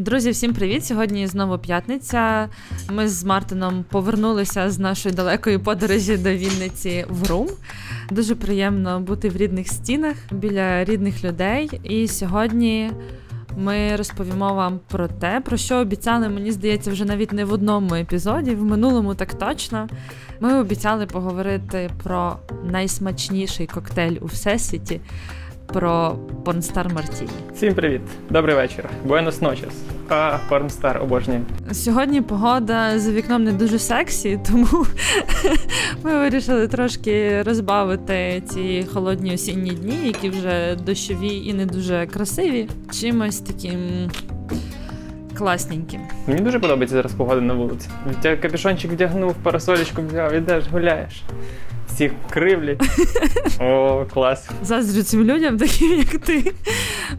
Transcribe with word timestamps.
Друзі, 0.00 0.30
всім 0.30 0.52
привіт! 0.52 0.84
Сьогодні 0.84 1.26
знову 1.26 1.58
п'ятниця. 1.58 2.48
Ми 2.90 3.08
з 3.08 3.24
Мартином 3.24 3.84
повернулися 3.88 4.70
з 4.70 4.78
нашої 4.78 5.14
далекої 5.14 5.58
подорожі 5.58 6.16
до 6.16 6.30
Вінниці 6.30 7.04
в 7.08 7.30
Рум. 7.30 7.48
Дуже 8.10 8.34
приємно 8.34 9.00
бути 9.00 9.28
в 9.28 9.36
рідних 9.36 9.68
стінах 9.68 10.16
біля 10.32 10.84
рідних 10.84 11.24
людей. 11.24 11.80
І 11.84 12.08
сьогодні 12.08 12.90
ми 13.56 13.96
розповімо 13.96 14.54
вам 14.54 14.80
про 14.88 15.08
те, 15.08 15.40
про 15.44 15.56
що 15.56 15.76
обіцяли, 15.76 16.28
мені 16.28 16.52
здається, 16.52 16.90
вже 16.90 17.04
навіть 17.04 17.32
не 17.32 17.44
в 17.44 17.52
одному 17.52 17.94
епізоді, 17.94 18.54
в 18.54 18.64
минулому 18.64 19.14
так 19.14 19.34
точно. 19.34 19.88
Ми 20.40 20.60
обіцяли 20.60 21.06
поговорити 21.06 21.90
про 22.02 22.36
найсмачніший 22.64 23.66
коктейль 23.66 24.16
у 24.20 24.26
всесвіті 24.26 25.00
про 25.72 26.16
Порнстар 26.44 26.94
Мартіні. 26.94 27.30
Всім 27.54 27.74
привіт, 27.74 28.00
добрий 28.30 28.56
вечір. 28.56 28.84
Буенос 29.04 29.40
ночес. 29.40 29.74
А 30.08 30.38
Порнстар 30.48 31.02
обожнюю. 31.02 31.40
Сьогодні 31.72 32.20
погода 32.20 32.98
за 32.98 33.10
вікном 33.10 33.44
не 33.44 33.52
дуже 33.52 33.78
сексі, 33.78 34.40
тому 34.50 34.86
ми 36.02 36.18
вирішили 36.18 36.68
трошки 36.68 37.42
розбавити 37.42 38.42
ці 38.48 38.86
холодні 38.92 39.34
осінні 39.34 39.70
дні, 39.70 39.98
які 40.04 40.30
вже 40.30 40.76
дощові 40.86 41.36
і 41.46 41.54
не 41.54 41.66
дуже 41.66 42.06
красиві. 42.06 42.68
Чимось 43.00 43.40
таким. 43.40 44.10
Класненьким. 45.38 46.00
Мені 46.26 46.40
дуже 46.40 46.58
подобається 46.58 46.96
зараз 46.96 47.12
погода 47.12 47.40
на 47.40 47.54
вулиці. 47.54 47.88
Капюшончик 48.22 48.92
вдягнув, 48.92 49.34
парасолечку 49.34 50.02
взяв, 50.02 50.34
ідеш, 50.34 50.64
гуляєш 50.72 51.22
всіх 51.94 52.12
кривлять. 52.30 52.82
О, 53.60 54.04
клас. 54.14 54.48
Заздрю 54.62 55.02
цим 55.02 55.24
людям, 55.24 55.58
таким 55.58 55.98
як 55.98 56.08
ти. 56.08 56.52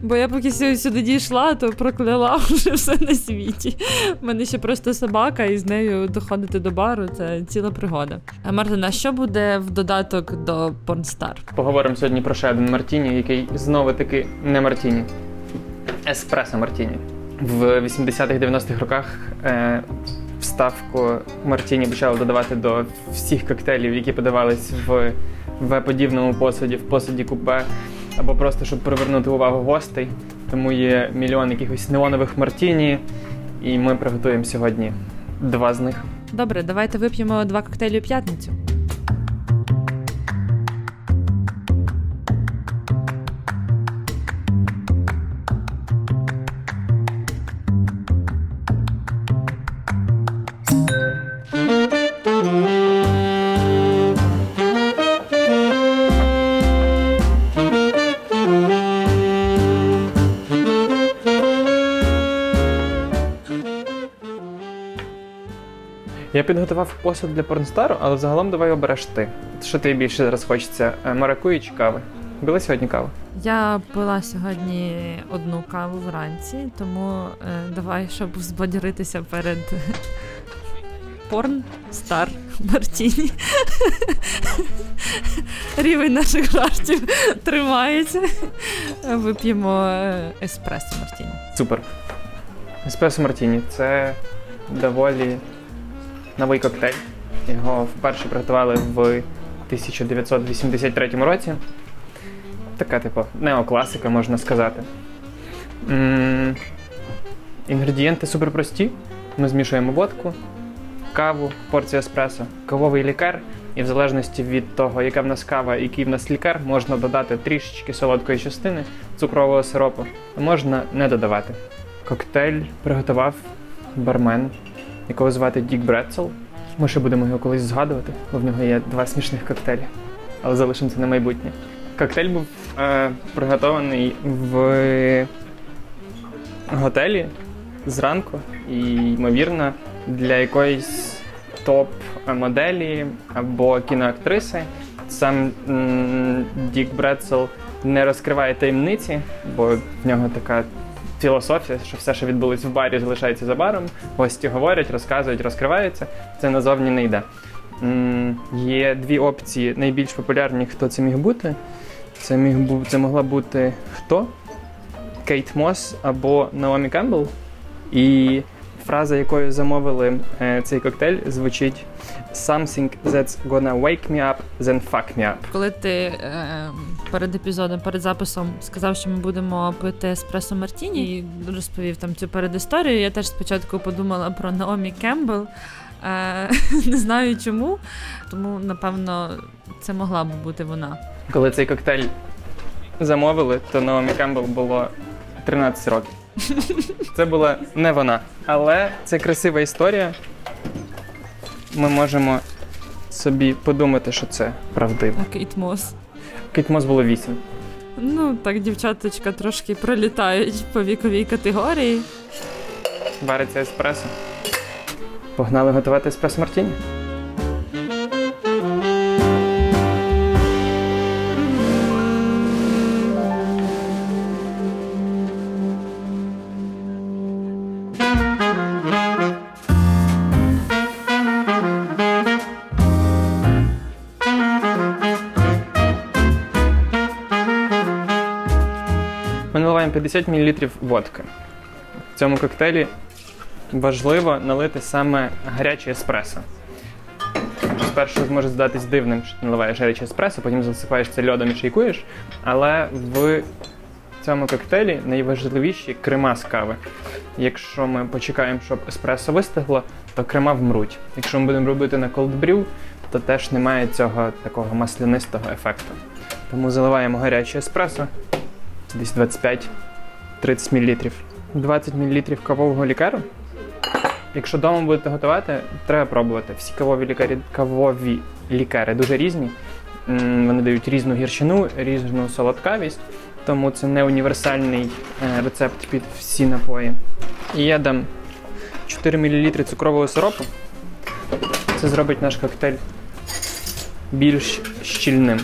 Бо 0.02 0.16
я 0.16 0.28
поки 0.28 0.52
сюди 0.76 1.02
дійшла, 1.02 1.54
то 1.54 1.70
прокляла 1.70 2.36
вже 2.36 2.70
все 2.70 2.96
на 3.00 3.14
світі. 3.14 3.76
У 4.22 4.26
мене 4.26 4.44
ще 4.44 4.58
просто 4.58 4.94
собака, 4.94 5.44
і 5.44 5.58
з 5.58 5.66
нею 5.66 6.08
доходити 6.08 6.58
до 6.58 6.70
бару 6.70 7.08
це 7.08 7.42
ціла 7.42 7.70
пригода. 7.70 8.20
А 8.44 8.52
Мартина, 8.52 8.90
що 8.90 9.12
буде 9.12 9.58
в 9.58 9.70
додаток 9.70 10.44
до 10.44 10.72
Pornstar? 10.86 11.34
Поговоримо 11.54 11.96
сьогодні 11.96 12.20
про 12.20 12.34
ще 12.34 12.50
один 12.50 12.70
Мартіні, 12.70 13.16
який 13.16 13.48
знову 13.54 13.92
таки 13.92 14.26
не 14.44 14.60
Мартіні. 14.60 15.04
Еспресо 16.08 16.58
Мартіні. 16.58 16.98
В 17.40 17.80
80-х-90-х 17.80 18.80
роках 18.80 19.18
е, 19.44 19.82
вставку 20.42 21.10
Мартіні 21.44 21.86
почали 21.86 22.18
додавати 22.18 22.56
до 22.56 22.84
всіх 23.12 23.46
коктейлів, 23.48 23.94
які 23.94 24.12
подавались 24.12 24.72
в 24.86 25.12
В-подібному 25.60 26.34
посуді, 26.34 26.76
в 26.76 26.88
посуді 26.88 27.24
купе, 27.24 27.64
або 28.16 28.34
просто 28.34 28.64
щоб 28.64 28.78
привернути 28.78 29.30
увагу 29.30 29.62
гостей. 29.62 30.08
Тому 30.50 30.72
є 30.72 31.10
мільйон 31.14 31.50
якихось 31.50 31.88
неонових 31.88 32.38
Мартіні, 32.38 32.98
і 33.62 33.78
ми 33.78 33.96
приготуємо 33.96 34.44
сьогодні 34.44 34.92
два 35.40 35.74
з 35.74 35.80
них. 35.80 36.04
Добре, 36.32 36.62
давайте 36.62 36.98
вип'ємо 36.98 37.44
два 37.44 37.62
коктейлі 37.62 37.98
у 37.98 38.02
п'ятницю. 38.02 38.52
Я 66.42 66.46
підготував 66.46 66.94
посуд 67.02 67.34
для 67.34 67.42
порнстару, 67.42 67.96
але 68.00 68.18
загалом 68.18 68.50
давай 68.50 68.70
обереш 68.70 69.06
ти. 69.06 69.28
Що 69.62 69.78
тобі 69.78 69.94
більше 69.94 70.24
зараз 70.24 70.44
хочеться? 70.44 70.92
Е, 71.06 71.14
маракуї 71.14 71.60
чи 71.60 71.70
кави? 71.70 72.00
Була 72.40 72.60
сьогодні 72.60 72.88
каву? 72.88 73.10
Я 73.42 73.80
пила 73.94 74.22
сьогодні 74.22 74.96
одну 75.30 75.64
каву 75.72 75.98
вранці, 75.98 76.70
тому 76.78 77.26
е, 77.42 77.62
давай, 77.74 78.08
щоб 78.10 78.38
збадьоритися 78.38 79.22
перед 79.30 79.58
порн 81.30 81.64
стар 81.90 82.28
Мартіні. 82.60 83.32
Рівень 85.76 86.12
наших 86.12 86.50
жартів 86.50 87.06
тримається. 87.44 88.22
Вип'ємо 89.08 89.84
е, 89.84 90.32
еспресо 90.42 90.96
Мартіні. 91.00 91.30
Супер. 91.56 91.80
Еспресо 92.86 93.22
Мартіні 93.22 93.60
це 93.68 94.14
доволі 94.70 95.36
новий 96.42 96.58
коктейль. 96.58 96.92
Його 97.48 97.84
вперше 97.84 98.28
приготували 98.28 98.74
в 98.74 98.98
1983 98.98 101.08
році. 101.08 101.52
Така, 102.76 103.00
типу, 103.00 103.24
неокласика, 103.40 104.08
можна 104.08 104.38
сказати. 104.38 104.82
М-м- 105.90 106.56
Інгредієнти 107.68 108.26
супер 108.26 108.50
прості. 108.50 108.90
Ми 109.38 109.48
змішуємо 109.48 109.92
водку, 109.92 110.34
каву, 111.12 111.52
порцію 111.70 112.00
еспресо, 112.00 112.44
кавовий 112.66 113.04
лікар. 113.04 113.40
І 113.74 113.82
в 113.82 113.86
залежності 113.86 114.42
від 114.42 114.76
того, 114.76 115.02
яка 115.02 115.22
в 115.22 115.26
нас 115.26 115.44
кава 115.44 115.76
і 115.76 115.82
який 115.82 116.04
в 116.04 116.08
нас 116.08 116.30
лікар, 116.30 116.60
можна 116.66 116.96
додати 116.96 117.36
трішечки 117.36 117.94
солодкої 117.94 118.38
частини 118.38 118.84
цукрового 119.16 119.62
сиропу, 119.62 120.06
а 120.38 120.40
можна 120.40 120.82
не 120.92 121.08
додавати. 121.08 121.54
Коктейль 122.08 122.60
приготував 122.82 123.34
бармен 123.96 124.50
якого 125.12 125.30
звати 125.30 125.60
Дік 125.60 125.80
Бретцел. 125.80 126.30
Ми 126.78 126.88
ще 126.88 127.00
будемо 127.00 127.26
його 127.26 127.38
колись 127.38 127.62
згадувати, 127.62 128.12
бо 128.32 128.38
в 128.38 128.44
нього 128.44 128.62
є 128.62 128.80
два 128.90 129.06
смішних 129.06 129.46
коктейлі, 129.46 129.84
але 130.42 130.56
залишимо 130.56 130.90
це 130.90 131.00
на 131.00 131.06
майбутнє. 131.06 131.50
Коктейль 131.98 132.28
був 132.28 132.46
е, 132.78 133.10
приготований 133.34 134.12
в 134.24 135.26
готелі 136.72 137.26
зранку 137.86 138.40
і, 138.70 138.94
ймовірно, 138.94 139.72
для 140.06 140.36
якоїсь 140.36 141.20
топ-моделі 141.66 143.06
або 143.34 143.80
кіноактриси. 143.80 144.62
Сам 145.08 145.50
Дік 146.72 146.94
Бретцел 146.94 147.48
не 147.84 148.04
розкриває 148.04 148.54
таємниці, 148.54 149.20
бо 149.56 149.76
в 150.04 150.06
нього 150.06 150.30
така 150.34 150.64
філософія, 151.22 151.78
що 151.86 151.96
все, 151.96 152.14
що 152.14 152.26
відбулось 152.26 152.64
в 152.64 152.68
барі, 152.68 152.98
залишається 152.98 153.46
за 153.46 153.54
баром. 153.54 153.84
Гості 154.16 154.48
говорять, 154.48 154.90
розказують, 154.90 155.40
розкриваються. 155.40 156.06
Це 156.40 156.50
назовні 156.50 156.90
не 156.90 157.04
йде. 157.04 157.22
Є 158.54 158.94
дві 158.94 159.18
опції 159.18 159.74
найбільш 159.76 160.12
популярні, 160.12 160.66
хто 160.66 160.88
це 160.88 161.02
міг 161.02 161.18
бути. 161.18 161.54
Це 162.18 162.36
міг 162.36 162.58
бу... 162.58 162.84
це 162.88 162.98
могла 162.98 163.22
бути 163.22 163.72
хто? 163.94 164.26
Кейт 165.24 165.56
Мос 165.56 165.94
або 166.02 166.48
Наомі 166.52 166.88
Кембл. 166.88 167.26
І 167.92 168.40
фраза, 168.86 169.16
якою 169.16 169.52
замовили 169.52 170.18
е, 170.40 170.62
цей 170.64 170.80
коктейль, 170.80 171.18
звучить 171.26 171.84
Something 172.34 172.90
that's 173.04 173.36
gonna 173.48 173.74
wake 173.80 174.10
me 174.10 174.20
up, 174.30 174.36
then 174.60 174.80
fuck 174.90 175.18
me 175.18 175.22
up. 175.22 175.36
Коли 175.52 175.70
ти 175.70 175.90
е, 175.90 176.68
перед 177.12 177.34
епізодом, 177.34 177.80
перед 177.80 178.02
записом 178.02 178.52
сказав, 178.60 178.96
що 178.96 179.10
ми 179.10 179.16
будемо 179.16 179.74
пити 179.80 180.08
еспресо 180.08 180.54
Мартіні 180.54 181.18
і 181.18 181.24
розповів 181.54 181.96
там 181.96 182.14
цю 182.14 182.28
передісторію, 182.28 183.00
я 183.00 183.10
теж 183.10 183.26
спочатку 183.26 183.78
подумала 183.78 184.30
про 184.30 184.52
Наомі 184.52 184.94
Кембл. 185.00 185.46
Е, 186.04 186.50
Не 186.86 186.96
знаю 186.96 187.36
чому, 187.36 187.78
тому 188.30 188.58
напевно 188.58 189.30
це 189.80 189.92
могла 189.92 190.24
б 190.24 190.28
бути 190.44 190.64
вона. 190.64 190.96
Коли 191.32 191.50
цей 191.50 191.66
коктейль 191.66 192.04
замовили, 193.00 193.60
то 193.72 193.80
Наомі 193.80 194.12
Кембл 194.12 194.40
було 194.40 194.88
13 195.44 195.88
років. 195.88 196.14
Це 197.16 197.24
була 197.24 197.56
не 197.74 197.92
вона. 197.92 198.20
Але 198.46 198.90
це 199.04 199.18
красива 199.18 199.60
історія. 199.60 200.14
Ми 201.74 201.88
можемо 201.88 202.40
собі 203.10 203.52
подумати, 203.52 204.12
що 204.12 204.26
це 204.26 204.52
правдиво. 204.74 205.16
А 205.30 205.32
Кейт 205.32 205.56
Мос. 206.68 206.84
Було 206.84 207.04
8. 207.04 207.36
Ну, 207.98 208.36
так, 208.42 208.60
дівчаточка 208.60 209.32
трошки 209.32 209.74
пролітають 209.74 210.64
по 210.72 210.82
віковій 210.82 211.24
категорії. 211.24 212.00
Вариться 213.26 213.60
еспресо. 213.60 214.06
Погнали 215.36 215.70
готувати 215.72 216.08
еспресо 216.08 216.40
Мартіні. 216.40 216.70
50 240.02 240.28
мл 240.28 240.68
водки. 240.80 241.22
В 242.14 242.18
цьому 242.18 242.36
коктейлі 242.36 242.86
важливо 243.72 244.38
налити 244.38 244.80
саме 244.80 245.30
гаряче 245.56 245.90
еспресо. 245.90 246.40
Спершу 247.86 248.20
може 248.30 248.48
здатись 248.48 248.84
дивним, 248.84 249.22
що 249.26 249.36
ти 249.40 249.46
наливаєш 249.46 249.80
гаряче 249.80 250.04
еспресо, 250.04 250.42
потім 250.42 250.62
засипаєш 250.62 251.08
це 251.08 251.30
льодом 251.30 251.50
і 251.50 251.54
шейкуєш, 251.54 252.04
але 252.44 252.88
в 252.92 253.42
цьому 254.22 254.46
коктейлі 254.46 255.00
найважливіші 255.06 255.96
крема 256.00 256.36
з 256.36 256.44
кави. 256.44 256.76
Якщо 257.38 257.86
ми 257.86 258.04
почекаємо, 258.04 258.60
щоб 258.64 258.78
еспресо 258.88 259.32
вистигло, 259.32 259.82
то 260.14 260.24
крема 260.24 260.52
вмруть. 260.52 260.98
Якщо 261.16 261.40
ми 261.40 261.46
будемо 261.46 261.66
робити 261.66 261.98
на 261.98 262.08
колдбрю, 262.08 262.64
то 263.10 263.18
теж 263.18 263.52
немає 263.52 263.86
цього 263.86 264.32
такого 264.42 264.74
маслянистого 264.74 265.44
ефекту. 265.52 265.94
Тому 266.50 266.70
заливаємо 266.70 267.18
гаряче 267.18 267.58
еспресо, 267.58 268.06
десь 268.94 269.12
25 269.12 269.68
30 270.42 270.72
мл. 270.72 270.96
20 271.54 271.94
мл 271.94 272.22
кавового 272.42 272.86
лікеру. 272.86 273.18
Якщо 274.34 274.58
вдома 274.58 274.80
будете 274.80 275.10
готувати, 275.10 275.60
треба 275.86 276.06
пробувати. 276.06 276.54
Всі 276.58 276.72
кавові 276.78 277.06
лікарі, 277.06 277.38
кавові 277.52 278.18
лікари, 278.50 278.94
дуже 278.94 279.16
різні. 279.16 279.50
Вони 280.06 280.62
дають 280.62 280.88
різну 280.88 281.14
гірчину, 281.14 281.68
різну 281.76 282.28
солодкавість, 282.28 283.00
тому 283.46 283.70
це 283.70 283.86
не 283.86 284.04
універсальний 284.04 284.90
е, 285.22 285.42
рецепт 285.44 285.86
під 285.90 286.02
всі 286.18 286.46
напої. 286.46 286.92
І 287.56 287.64
я 287.64 287.78
дам 287.78 288.04
4 288.86 289.18
мл 289.18 289.64
цукрового 289.64 290.08
сиропу. 290.08 290.44
Це 291.80 291.88
зробить 291.88 292.22
наш 292.22 292.36
коктейль 292.36 292.76
більш 294.12 294.60
щільним. 294.82 295.40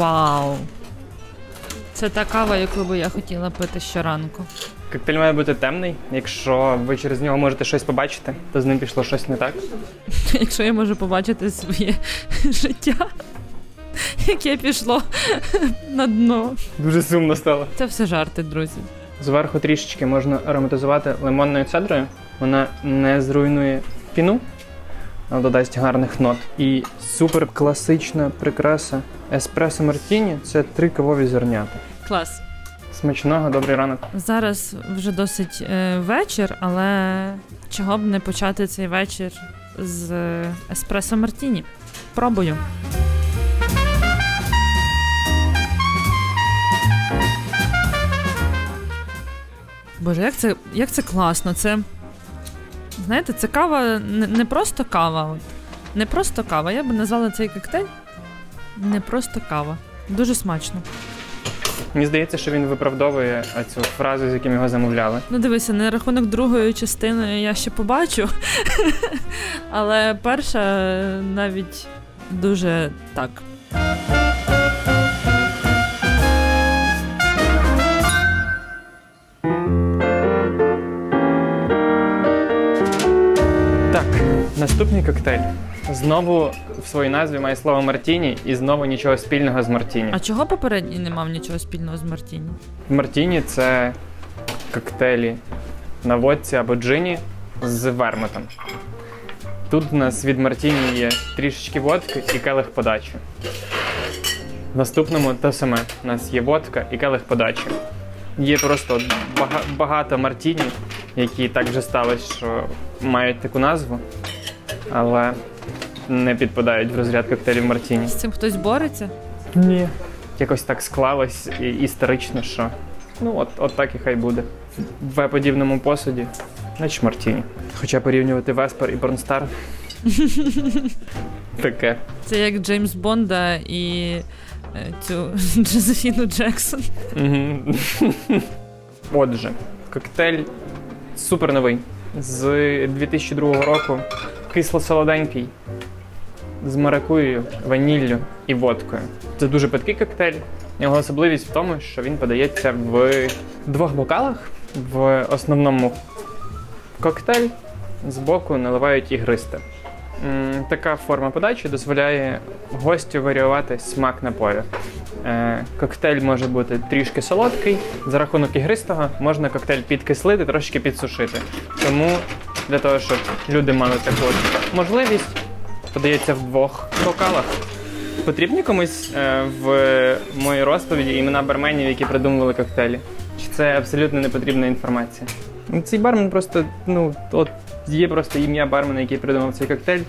Вау! 0.00 0.56
Це 1.92 2.08
та 2.08 2.24
кава, 2.24 2.56
яку 2.56 2.84
би 2.84 2.98
я 2.98 3.08
хотіла 3.08 3.50
пити 3.50 3.80
щоранку. 3.80 4.44
Коктейль 4.92 5.18
має 5.18 5.32
бути 5.32 5.54
темний. 5.54 5.94
Якщо 6.12 6.80
ви 6.86 6.96
через 6.96 7.20
нього 7.20 7.38
можете 7.38 7.64
щось 7.64 7.82
побачити, 7.82 8.34
то 8.52 8.60
з 8.60 8.66
ним 8.66 8.78
пішло 8.78 9.04
щось 9.04 9.28
не 9.28 9.36
так. 9.36 9.54
Якщо 10.32 10.62
я 10.62 10.72
можу 10.72 10.96
побачити 10.96 11.50
своє 11.50 11.94
життя, 12.44 13.06
яке 14.26 14.56
пішло 14.56 15.02
на 15.90 16.06
дно. 16.06 16.56
Дуже 16.78 17.02
сумно 17.02 17.36
стало. 17.36 17.66
Це 17.76 17.86
все 17.86 18.06
жарти, 18.06 18.42
друзі. 18.42 18.78
Зверху 19.22 19.58
трішечки 19.58 20.06
можна 20.06 20.38
ароматизувати 20.46 21.14
лимонною 21.22 21.64
цедрою. 21.64 22.06
Вона 22.40 22.66
не 22.84 23.22
зруйнує 23.22 23.80
піну, 24.14 24.40
додасть 25.30 25.78
гарних 25.78 26.20
нот. 26.20 26.36
І 26.58 26.82
супер 27.00 27.46
класична 27.46 28.30
прикраса 28.38 29.00
еспресо 29.32 29.82
мартіні 29.84 30.38
це 30.42 30.62
три 30.62 30.88
кавові 30.88 31.26
зернята. 31.26 31.78
Клас. 32.08 32.40
Смачного, 33.00 33.50
добрий 33.50 33.76
ранок. 33.76 33.98
Зараз 34.14 34.74
вже 34.96 35.12
досить 35.12 35.62
е, 35.70 35.98
вечір, 35.98 36.56
але 36.60 37.32
чого 37.70 37.98
б 37.98 38.06
не 38.06 38.20
почати 38.20 38.66
цей 38.66 38.86
вечір 38.86 39.32
з 39.78 40.10
е, 40.10 40.54
еспресо 40.70 41.16
Мартіні? 41.16 41.64
Пробую. 42.14 42.56
Боже, 50.00 50.22
як 50.22 50.34
це, 50.34 50.54
як 50.74 50.90
це 50.90 51.02
класно. 51.02 51.54
Це. 51.54 51.78
Знаєте, 53.06 53.32
це 53.32 53.46
кава 53.46 53.98
не, 53.98 54.26
не 54.26 54.44
просто 54.44 54.84
кава. 54.84 55.24
От. 55.24 55.40
Не 55.94 56.06
просто 56.06 56.44
кава. 56.44 56.72
Я 56.72 56.82
би 56.82 56.92
назвала 56.92 57.30
цей 57.30 57.48
коктейль 57.48 57.86
не 58.80 59.00
просто 59.00 59.40
кава. 59.48 59.76
Дуже 60.08 60.34
смачно. 60.34 60.80
Мені 61.94 62.06
здається, 62.06 62.38
що 62.38 62.50
він 62.50 62.66
виправдовує 62.66 63.44
цю 63.74 63.80
фразу, 63.80 64.30
з 64.30 64.34
яким 64.34 64.52
його 64.52 64.68
замовляли. 64.68 65.20
Ну, 65.30 65.38
дивися, 65.38 65.72
на 65.72 65.90
рахунок 65.90 66.26
другої 66.26 66.72
частини 66.72 67.42
я 67.42 67.54
ще 67.54 67.70
побачу. 67.70 68.28
Але 69.70 70.18
перша 70.22 70.58
е, 70.58 71.22
навіть 71.34 71.86
дуже. 72.30 72.90
Так, 73.14 73.30
наступний 84.60 85.02
коктейль. 85.04 85.40
Знову 85.92 86.50
в 86.82 86.86
своїй 86.86 87.10
назві 87.10 87.38
має 87.38 87.56
слово 87.56 87.82
Мартіні 87.82 88.38
і 88.44 88.54
знову 88.54 88.84
нічого 88.84 89.16
спільного 89.16 89.62
з 89.62 89.68
Мартіні. 89.68 90.10
А 90.12 90.20
чого 90.20 90.46
попередній 90.46 90.98
не 90.98 91.10
мав 91.10 91.28
нічого 91.28 91.58
спільного 91.58 91.96
з 91.96 92.02
Мартіні? 92.02 92.50
Мартіні 92.90 93.40
це 93.40 93.92
коктейлі 94.74 95.36
на 96.04 96.16
водці 96.16 96.56
або 96.56 96.74
джині 96.74 97.18
з 97.62 97.90
вермутом. 97.90 98.42
Тут 99.70 99.84
у 99.92 99.96
нас 99.96 100.24
від 100.24 100.38
Мартіні 100.38 100.92
є 100.98 101.08
трішечки 101.36 101.80
водки 101.80 102.22
і 102.34 102.38
келих 102.38 102.70
подачі. 102.70 103.12
В 104.74 104.78
наступному 104.78 105.34
те 105.34 105.52
саме. 105.52 105.78
У 106.04 106.06
нас 106.06 106.32
є 106.32 106.40
водка 106.40 106.86
і 106.90 106.96
келих 106.98 107.22
подачі. 107.22 107.62
Є 108.38 108.58
просто 108.58 109.00
бага- 109.36 109.76
багато 109.76 110.18
Мартіні, 110.18 110.62
які 111.16 111.48
так 111.48 111.66
вже 111.68 111.82
сталося, 111.82 112.34
що 112.34 112.64
мають 113.00 113.40
таку 113.40 113.58
назву, 113.58 113.98
але 114.92 115.32
не 116.08 116.34
підпадають 116.34 116.92
в 116.92 116.96
розряд 116.96 117.28
коктейлів 117.28 117.64
Мартіні. 117.64 118.06
З 118.08 118.14
цим 118.14 118.30
хтось 118.30 118.56
бореться? 118.56 119.10
Ні. 119.54 119.88
Якось 120.38 120.62
так 120.62 120.82
склалось 120.82 121.48
і- 121.60 121.64
історично, 121.68 122.42
що 122.42 122.70
ну 123.20 123.36
от, 123.36 123.48
от 123.56 123.76
так 123.76 123.94
і 123.94 123.98
хай 123.98 124.16
буде. 124.16 124.42
В 125.14 125.28
подібному 125.28 125.78
посуді, 125.78 126.26
значить 126.78 127.02
Мартіні. 127.02 127.42
Хоча 127.80 128.00
порівнювати 128.00 128.52
Веспер 128.52 128.90
і 128.90 128.96
Борнстар. 128.96 129.46
Таке. 131.62 131.96
Це 132.26 132.38
як 132.38 132.58
Джеймс 132.62 132.94
Бонда 132.94 133.54
і 133.54 134.10
е, 134.76 134.92
цю 135.02 135.30
Джозефіну 135.62 136.26
Джексон. 136.26 136.80
Мгм. 137.16 137.74
Отже, 139.12 139.50
коктейль 139.92 140.42
супер 141.16 141.52
новий. 141.52 141.78
З 142.20 142.40
2002 142.88 143.62
року. 143.64 143.98
Кисло-солоденький. 144.54 145.46
З 146.66 146.76
маракуєю, 146.76 147.44
ваніллю 147.66 148.18
і 148.46 148.54
водкою. 148.54 149.02
Це 149.38 149.48
дуже 149.48 149.68
питкий 149.68 149.94
коктейль. 149.94 150.34
Його 150.80 150.96
особливість 150.96 151.48
в 151.50 151.52
тому, 151.52 151.80
що 151.80 152.02
він 152.02 152.16
подається 152.16 152.74
в 152.92 153.28
двох 153.66 153.94
бокалах. 153.94 154.50
В 154.92 155.26
основному 155.30 155.92
коктейль 157.00 157.48
збоку 158.08 158.56
наливають 158.56 159.12
ігристе. 159.12 159.58
Така 160.70 160.96
форма 160.96 161.30
подачі 161.30 161.68
дозволяє 161.68 162.40
гостю 162.72 163.22
варіювати 163.22 163.78
смак 163.78 164.22
напою. 164.22 164.62
Е, 165.26 165.64
коктейль 165.80 166.20
може 166.20 166.46
бути 166.46 166.80
трішки 166.90 167.22
солодкий. 167.22 167.78
За 168.06 168.18
рахунок 168.18 168.56
ігристого 168.56 169.08
можна 169.20 169.48
коктейль 169.48 169.82
підкислити, 169.82 170.44
трошки 170.44 170.80
підсушити. 170.80 171.38
Тому 171.84 172.10
для 172.68 172.78
того, 172.78 172.98
щоб 172.98 173.18
люди 173.48 173.72
мали 173.72 173.94
таку 174.04 174.32
можливість, 174.74 175.28
подається 175.92 176.34
в 176.34 176.42
двох 176.42 176.88
бокалах. 177.04 177.44
Потрібні 178.24 178.62
комусь 178.62 179.10
е, 179.16 179.42
в 179.60 180.16
моїй 180.36 180.64
розповіді 180.64 181.16
імена 181.16 181.42
барменів, 181.42 181.88
які 181.88 182.04
придумували 182.04 182.54
коктейлі? 182.54 183.00
Чи 183.42 183.46
це 183.52 183.78
абсолютно 183.78 184.20
непотрібна 184.20 184.66
інформація? 184.66 185.26
Цей 185.84 185.98
бармен 185.98 186.30
просто, 186.30 186.64
ну, 186.86 187.14
от 187.32 187.48
є 187.88 188.08
просто 188.08 188.38
ім'я 188.38 188.66
бармена, 188.66 189.00
який 189.00 189.18
придумав 189.18 189.54
цей 189.54 189.66
коктейль. 189.66 190.00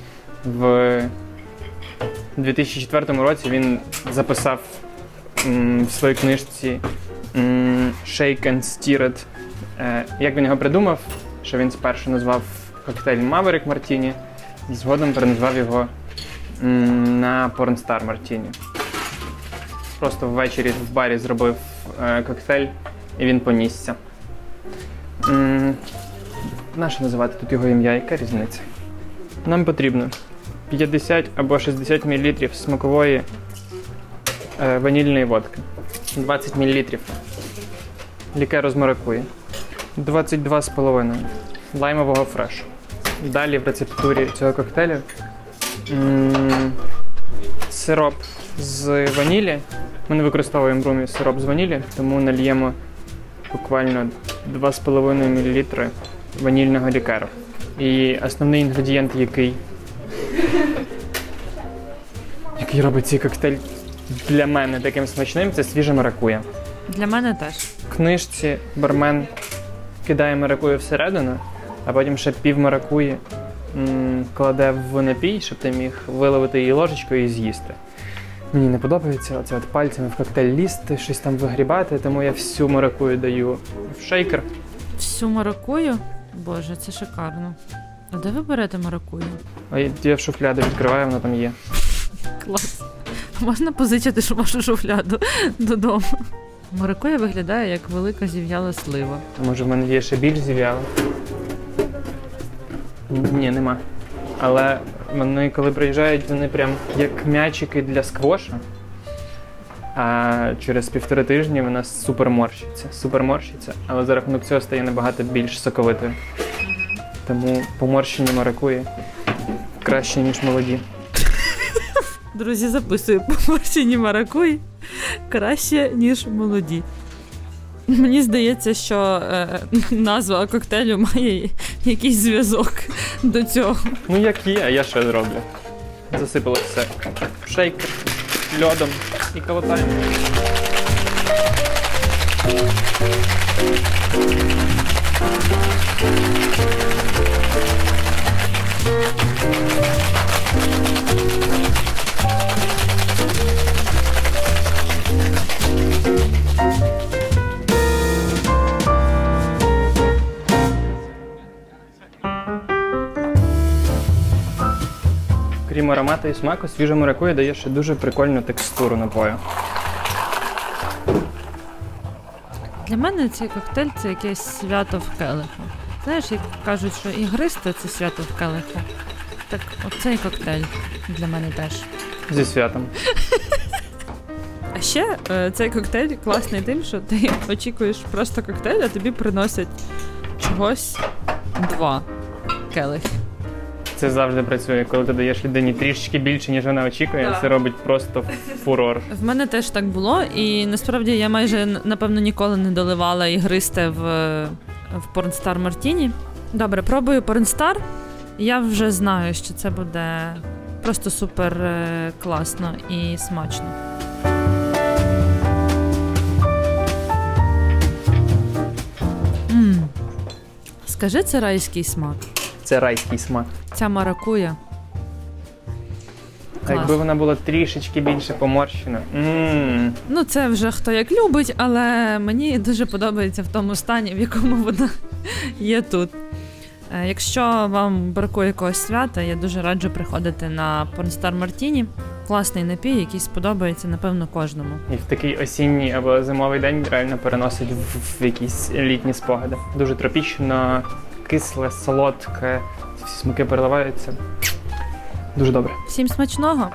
В 0.46 1.02
2004 2.38 3.20
році 3.24 3.50
він 3.50 3.80
записав 4.12 4.60
м, 5.46 5.86
в 5.86 5.92
своїй 5.92 6.16
книжці 6.16 6.80
м, 7.36 7.92
Shake 8.08 8.48
and 8.48 8.62
Stirred. 8.62 9.18
Е, 9.80 10.06
як 10.20 10.36
він 10.36 10.44
його 10.44 10.58
придумав, 10.58 11.00
що 11.44 11.58
він 11.58 11.72
спершу 11.72 12.10
назвав 12.10 12.42
коктейль 12.86 13.18
Maverick 13.18 13.68
Martini, 13.68 14.14
згодом 14.70 15.14
переназвав 15.14 15.58
його 15.58 15.88
на 16.62 17.52
Pornstar 17.58 18.06
Martini. 18.06 18.56
Просто 20.00 20.28
ввечері 20.28 20.70
в 20.70 20.94
барі 20.94 21.18
зробив 21.18 21.56
е, 22.04 22.24
коктейль 22.24 22.68
і 23.20 23.26
він 23.26 23.40
понісся. 23.40 23.96
Нащо 26.76 27.04
називати 27.04 27.36
тут 27.40 27.52
його 27.52 27.68
ім'я? 27.68 27.94
Яка 27.94 28.16
різниця? 28.16 28.60
Нам 29.46 29.66
потрібно 29.66 30.10
50 30.70 31.30
або 31.36 31.60
60 31.60 32.06
мл 32.06 32.34
смакової 32.54 33.22
е, 34.64 34.78
ванільної 34.78 35.26
водки, 35.26 35.60
20 36.16 36.56
мл 36.56 36.84
лікеру 38.38 38.70
з 38.70 38.76
маракуї, 38.76 39.24
22,5 39.98 41.16
лаймового 41.80 42.24
фрешу. 42.26 42.64
Далі 43.26 43.58
в 43.58 43.64
рецептурі 43.66 44.28
цього 44.40 44.54
коктейлю 44.54 44.98
м, 45.92 46.74
сироп 47.70 48.14
з 48.60 49.06
ванілі. 49.18 49.60
Ми 50.10 50.16
не 50.16 50.24
використовуємо 50.24 50.82
в 50.82 50.88
румі 50.88 51.08
сироп 51.08 51.40
з 51.40 51.44
ванілі, 51.46 51.82
тому 51.98 52.20
нальємо 52.20 52.74
буквально 53.52 54.08
2,5 54.60 55.14
мл 55.84 55.90
ванільного 56.42 56.90
лікеру. 56.90 57.28
І 57.80 58.18
основний 58.26 58.62
інгредієнт, 58.62 59.12
який, 59.16 59.54
який 62.60 62.82
робить 62.82 63.08
цей 63.08 63.20
коктейль 63.20 63.58
для 64.30 64.48
мене 64.48 64.80
таким 64.80 65.08
смачним, 65.08 65.52
це 65.52 65.64
свіжа 65.64 65.94
маракуя. 65.94 66.42
Для 66.90 67.08
мене 67.08 67.34
теж. 67.34 67.54
В 67.90 67.96
книжці 67.96 68.58
бармен 68.76 69.28
кидає 70.08 70.36
маракую 70.36 70.78
всередину, 70.78 71.36
а 71.86 71.94
потім 71.94 72.18
ще 72.18 72.32
пів 72.32 72.60
маракуї 72.60 73.18
м, 73.78 74.26
кладе 74.34 74.74
в 74.92 75.02
напій, 75.02 75.42
щоб 75.42 75.58
ти 75.58 75.72
міг 75.72 76.00
виловити 76.08 76.60
її 76.60 76.72
ложечкою 76.72 77.24
і 77.24 77.28
з'їсти. 77.28 77.74
Мені 78.54 78.70
не 78.70 78.78
подобається 78.78 79.40
оце 79.40 79.56
от 79.56 79.64
пальцями 79.64 80.08
в 80.08 80.16
коктейль 80.16 80.56
лізти, 80.56 80.98
щось 80.98 81.20
там 81.20 81.38
вигрібати, 81.38 82.00
тому 82.00 82.24
я 82.24 82.32
всю 82.32 82.70
маракую 82.70 83.18
даю 83.18 83.58
в 84.00 84.04
шейкер. 84.04 84.44
Всю 84.98 85.30
маракую. 85.32 85.98
Боже, 86.34 86.76
це 86.76 86.92
шикарно. 86.92 87.54
А 88.12 88.18
де 88.18 88.30
ви 88.32 88.42
берете 88.42 88.78
маракую? 88.78 89.24
А 89.72 89.80
я- 89.80 89.92
я 90.04 90.16
в 90.16 90.20
шуфляду 90.20 90.62
відкриваю, 90.62 91.06
вона 91.06 91.20
там 91.20 91.36
є. 91.36 91.52
Клас. 92.46 92.82
Можна 93.40 93.72
позичити 93.72 94.34
вашу 94.34 94.62
шуфляду 94.62 95.20
додому. 95.60 96.02
Маракуя 96.78 97.18
виглядає 97.18 97.72
як 97.72 97.90
велика 97.90 98.28
зів'яла 98.28 98.74
слива. 98.74 99.18
А 99.42 99.46
може 99.46 99.64
в 99.64 99.68
мене 99.68 99.88
є 99.88 100.02
ще 100.02 100.16
більш 100.16 100.40
зів'яла? 100.40 100.80
Ні, 103.10 103.52
нема. 103.52 103.78
Але 104.40 104.80
вони, 105.16 105.50
коли 105.50 105.72
приїжджають, 105.72 106.30
вони 106.30 106.48
прям 106.48 106.70
як 106.98 107.26
м'ячики 107.26 107.82
для 107.82 108.04
сквоша. 108.04 108.54
А 109.96 110.54
через 110.60 110.90
півтори 110.90 111.24
тижні 111.24 111.62
вона 111.62 111.84
супер 111.84 112.30
морщиться. 112.30 112.86
Супер 112.92 113.24
морщиться, 113.24 113.74
але 113.88 114.06
за 114.06 114.16
рахунок 114.16 114.46
цього 114.46 114.62
стає 114.62 114.84
набагато 114.84 115.24
більш 115.24 115.62
соковитою. 115.62 116.14
Тому 117.28 117.62
поморщені 117.80 118.30
маракуї 118.36 118.82
краще, 119.84 120.20
ніж 120.20 120.44
молоді. 120.44 120.80
Друзі, 122.36 122.68
записую 122.68 123.22
поморщені 123.22 123.98
маракуї 123.98 124.60
краще, 125.30 125.92
ніж 125.96 126.28
молоді. 126.28 126.84
Мені 127.88 128.22
здається, 128.22 128.74
що 128.74 128.98
е, 129.00 129.60
назва 129.92 130.48
коктейлю 130.48 130.98
має 130.98 131.50
якийсь 131.86 132.18
зв'язок 132.18 132.74
до 133.24 133.44
цього. 133.44 133.78
Ну 134.08 134.18
як 134.18 134.48
є, 134.48 134.62
а 134.66 134.70
я 134.70 134.84
що 134.84 135.04
зроблю? 135.04 135.42
Засипало 136.20 136.58
все 136.66 136.86
в 137.46 137.52
шейкер, 137.54 137.90
льодом 138.62 138.90
і 139.36 139.42
колотаємо. 139.42 139.94
Аромату 166.12 166.28
і 166.28 166.34
смаку, 166.34 166.68
свіжа 166.68 166.96
маракуя 166.96 167.34
дає 167.34 167.56
ще 167.56 167.70
дуже 167.70 167.96
прикольну 167.96 168.42
текстуру 168.42 168.98
напою. 168.98 169.36
Для 172.88 172.98
мене 172.98 173.30
цей 173.30 173.48
коктейль 173.48 173.90
це 174.02 174.10
якесь 174.10 174.60
свято 174.60 175.00
в 175.00 175.18
келиху. 175.18 175.64
Знаєш, 176.04 176.32
як 176.32 176.42
кажуть, 176.66 176.94
що 177.00 177.10
ігристе 177.10 177.74
це 177.74 177.90
свято 177.90 178.24
в 178.24 178.40
келиху. 178.40 178.80
Так 179.50 179.62
оцей 179.88 180.18
коктейль 180.18 180.64
для 181.10 181.28
мене 181.28 181.52
теж. 181.56 181.72
Зі 182.32 182.46
святом. 182.46 182.86
А 184.78 184.82
ще 184.82 185.18
е, 185.32 185.52
цей 185.52 185.70
коктейль 185.70 186.16
класний 186.24 186.62
тим, 186.62 186.84
що 186.84 187.00
ти 187.00 187.32
очікуєш 187.50 187.98
просто 188.12 188.44
коктейль, 188.44 188.82
а 188.84 188.88
тобі 188.88 189.12
приносять 189.12 189.68
чогось 190.40 190.98
два 191.70 192.02
келихи. 192.74 193.21
Це 194.02 194.10
завжди 194.10 194.44
працює, 194.44 194.86
коли 194.90 195.06
ти 195.06 195.14
даєш 195.14 195.46
людині 195.46 195.74
трішечки 195.74 196.20
більше, 196.20 196.52
ніж 196.52 196.66
вона 196.66 196.86
очікує, 196.86 197.26
Так. 197.26 197.42
це 197.42 197.48
робить 197.48 197.76
просто 197.76 198.24
фурор. 198.64 199.02
В 199.22 199.24
мене 199.24 199.48
теж 199.48 199.70
так 199.70 199.86
було, 199.86 200.22
і 200.36 200.66
насправді 200.66 201.12
я 201.12 201.30
майже 201.30 201.66
напевно 201.84 202.22
ніколи 202.22 202.58
не 202.58 202.72
доливала 202.72 203.28
ігристе 203.28 203.90
в, 203.90 204.02
в 204.96 205.18
Pornstar 205.18 205.60
Мартіні. 205.60 206.12
Добре, 206.54 206.82
пробую 206.82 207.22
Pornstar. 207.22 207.76
Я 208.38 208.60
вже 208.60 208.92
знаю, 208.92 209.34
що 209.34 209.54
це 209.54 209.70
буде 209.70 210.36
просто 210.84 211.10
супер 211.10 211.54
е, 211.62 212.12
класно 212.24 212.74
і 212.90 213.18
смачно. 213.18 213.66
Скажи, 220.88 221.24
це 221.24 221.40
райський 221.40 221.84
смак. 221.84 222.16
Це 222.72 222.80
райський 222.80 223.18
смак. 223.18 223.46
Ця 223.74 223.90
маракуя. 223.90 224.56
А 226.68 226.74
якби 226.74 226.96
вона 226.96 227.16
була 227.16 227.36
трішечки 227.36 228.02
більше 228.02 228.34
поморщена. 228.34 229.00
Мм. 229.14 229.94
Ну, 230.10 230.24
це 230.24 230.48
вже 230.48 230.72
хто 230.72 230.92
як 230.92 231.12
любить, 231.12 231.54
але 231.58 232.20
мені 232.20 232.60
дуже 232.60 232.86
подобається 232.86 233.42
в 233.42 233.48
тому 233.48 233.76
стані, 233.76 234.14
в 234.14 234.20
якому 234.20 234.56
вона 234.56 234.90
є 235.60 235.82
тут. 235.82 236.10
Е, 236.94 237.08
Якщо 237.08 237.42
вам 237.72 238.12
бракує 238.12 238.48
якогось 238.48 238.78
свята, 238.78 239.22
я 239.22 239.36
дуже 239.36 239.62
раджу 239.62 239.90
приходити 239.94 240.50
на 240.50 240.88
Pornstar 240.98 241.40
Martini. 241.40 241.86
Класний 242.28 242.64
напій, 242.64 242.96
який 242.96 243.20
сподобається, 243.20 243.88
напевно, 243.88 244.28
кожному. 244.34 244.76
І 244.94 244.96
в 244.96 245.04
такий 245.08 245.36
осінній 245.38 245.92
або 245.94 246.24
зимовий 246.24 246.60
день 246.60 246.86
реально 246.92 247.18
переносить 247.18 247.70
в, 247.72 248.22
в 248.22 248.26
якісь 248.26 248.72
літні 248.74 249.14
спогади. 249.14 249.56
Дуже 249.78 249.96
тропічно, 249.96 250.82
кисле, 251.32 251.72
солодке, 251.72 252.62
всі 253.06 253.18
смаки 253.22 253.46
переливаються. 253.46 254.14
Дуже 255.36 255.52
добре. 255.52 255.74
Всім 255.88 256.08
смачного! 256.08 256.68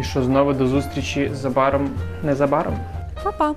І 0.00 0.02
що 0.02 0.22
знову 0.22 0.52
до 0.52 0.66
зустрічі 0.66 1.30
забаром, 1.34 1.90
незабаром. 2.22 2.76
Па-па! 3.22 3.54